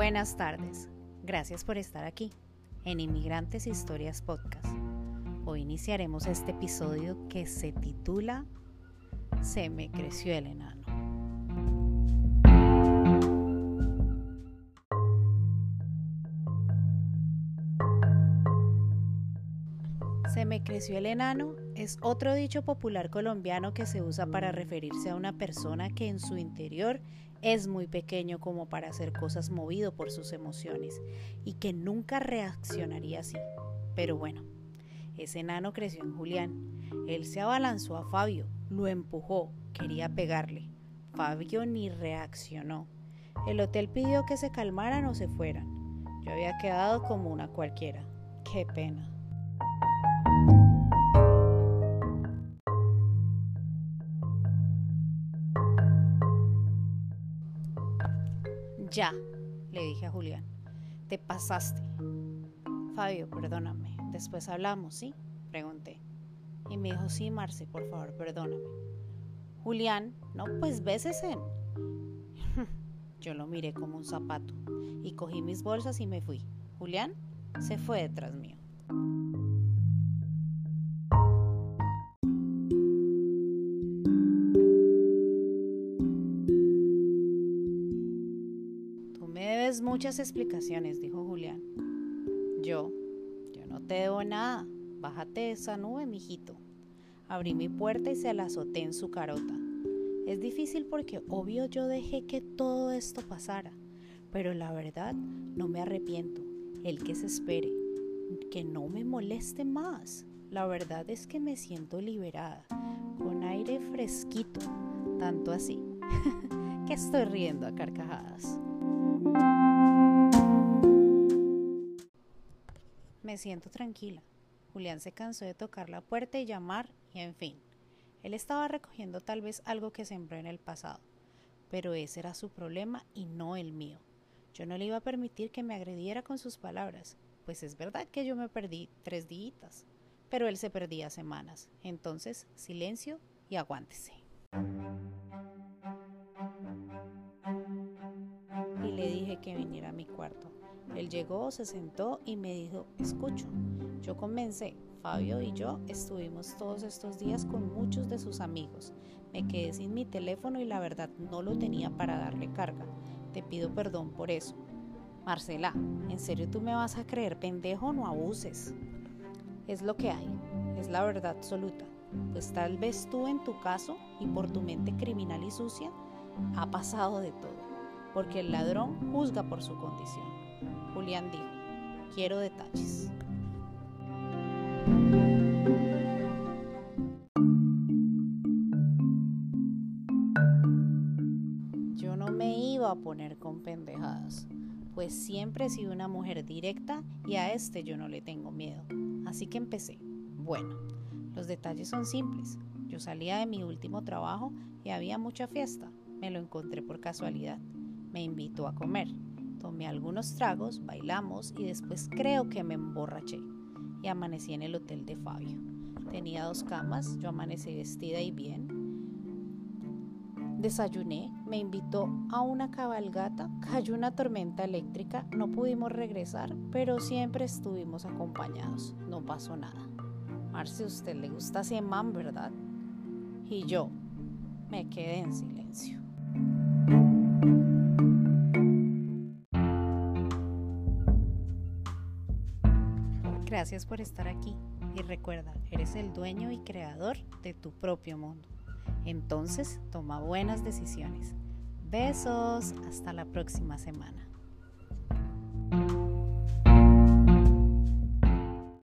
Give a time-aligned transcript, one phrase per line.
[0.00, 0.88] Buenas tardes.
[1.24, 2.32] Gracias por estar aquí
[2.86, 4.66] en Inmigrantes Historias Podcast.
[5.44, 8.46] Hoy iniciaremos este episodio que se titula
[9.42, 10.79] Se me creció el enano.
[20.40, 25.10] Se me creció el enano es otro dicho popular colombiano que se usa para referirse
[25.10, 27.02] a una persona que en su interior
[27.42, 30.98] es muy pequeño como para hacer cosas movido por sus emociones
[31.44, 33.36] y que nunca reaccionaría así.
[33.94, 34.42] Pero bueno,
[35.18, 36.80] ese enano creció en Julián.
[37.06, 40.70] Él se abalanzó a Fabio, lo empujó, quería pegarle.
[41.12, 42.86] Fabio ni reaccionó.
[43.46, 45.66] El hotel pidió que se calmaran o se fueran.
[46.24, 48.02] Yo había quedado como una cualquiera.
[48.50, 49.19] Qué pena.
[58.90, 59.14] Ya,
[59.70, 60.44] le dije a Julián,
[61.08, 61.80] te pasaste.
[62.96, 65.14] Fabio, perdóname, después hablamos, ¿sí?
[65.50, 66.00] Pregunté.
[66.68, 68.64] Y me dijo, sí, Marce, por favor, perdóname.
[69.62, 70.82] Julián, no, pues
[71.22, 71.38] en.
[73.20, 74.54] Yo lo miré como un zapato
[75.04, 76.44] y cogí mis bolsas y me fui.
[76.78, 77.14] Julián
[77.60, 78.56] se fue detrás mío.
[89.78, 91.62] Muchas explicaciones, dijo Julián.
[92.60, 92.90] Yo,
[93.52, 94.66] yo no te debo nada.
[94.98, 96.56] Bájate de esa nube, mijito.
[97.28, 99.54] Abrí mi puerta y se la azoté en su carota.
[100.26, 103.72] Es difícil porque obvio yo dejé que todo esto pasara,
[104.32, 106.42] pero la verdad no me arrepiento.
[106.82, 107.72] El que se espere,
[108.50, 110.26] que no me moleste más.
[110.50, 112.66] La verdad es que me siento liberada,
[113.18, 114.60] con aire fresquito,
[115.20, 115.78] tanto así
[116.88, 118.58] que estoy riendo a carcajadas.
[123.30, 124.24] Me siento tranquila.
[124.72, 127.60] Julián se cansó de tocar la puerta y llamar, y en fin.
[128.24, 130.98] Él estaba recogiendo tal vez algo que sembró en el pasado,
[131.70, 134.00] pero ese era su problema y no el mío.
[134.52, 138.08] Yo no le iba a permitir que me agrediera con sus palabras, pues es verdad
[138.08, 139.86] que yo me perdí tres días,
[140.28, 141.68] pero él se perdía semanas.
[141.84, 144.12] Entonces, silencio y aguántese.
[148.84, 150.50] Y le dije que viniera a mi cuarto.
[150.96, 153.46] Él llegó, se sentó y me dijo, escucho.
[154.02, 154.76] Yo comencé.
[155.02, 158.92] Fabio y yo estuvimos todos estos días con muchos de sus amigos.
[159.32, 162.84] Me quedé sin mi teléfono y la verdad no lo tenía para darle carga.
[163.32, 164.56] Te pido perdón por eso.
[165.24, 165.72] Marcela,
[166.08, 167.94] ¿en serio tú me vas a creer pendejo?
[167.94, 168.74] No abuses.
[169.68, 170.28] Es lo que hay,
[170.78, 171.86] es la verdad absoluta.
[172.32, 175.90] Pues tal vez tú en tu caso y por tu mente criminal y sucia
[176.56, 177.56] ha pasado de todo,
[178.12, 180.26] porque el ladrón juzga por su condición.
[180.94, 181.44] Julián dijo,
[182.14, 183.10] quiero detalles.
[191.94, 194.46] Yo no me iba a poner con pendejadas,
[194.94, 198.82] pues siempre he sido una mujer directa y a este yo no le tengo miedo.
[199.26, 199.98] Así que empecé.
[200.36, 200.74] Bueno,
[201.34, 202.58] los detalles son simples.
[202.88, 205.92] Yo salía de mi último trabajo y había mucha fiesta.
[206.20, 207.58] Me lo encontré por casualidad.
[208.12, 209.08] Me invitó a comer.
[209.60, 213.38] Tomé algunos tragos, bailamos y después creo que me emborraché
[214.02, 215.58] y amanecí en el hotel de Fabio.
[216.10, 218.80] Tenía dos camas, yo amanecí vestida y bien.
[220.58, 227.44] Desayuné, me invitó a una cabalgata, cayó una tormenta eléctrica, no pudimos regresar, pero siempre
[227.44, 229.88] estuvimos acompañados, no pasó nada.
[230.52, 232.50] Marce, usted le gusta ese man, ¿verdad?
[233.48, 233.88] Y yo
[234.70, 235.99] me quedé en silencio.
[243.50, 244.54] Gracias por estar aquí
[244.94, 248.48] y recuerda, eres el dueño y creador de tu propio mundo.
[249.04, 251.34] Entonces, toma buenas decisiones.
[251.82, 254.29] Besos, hasta la próxima semana.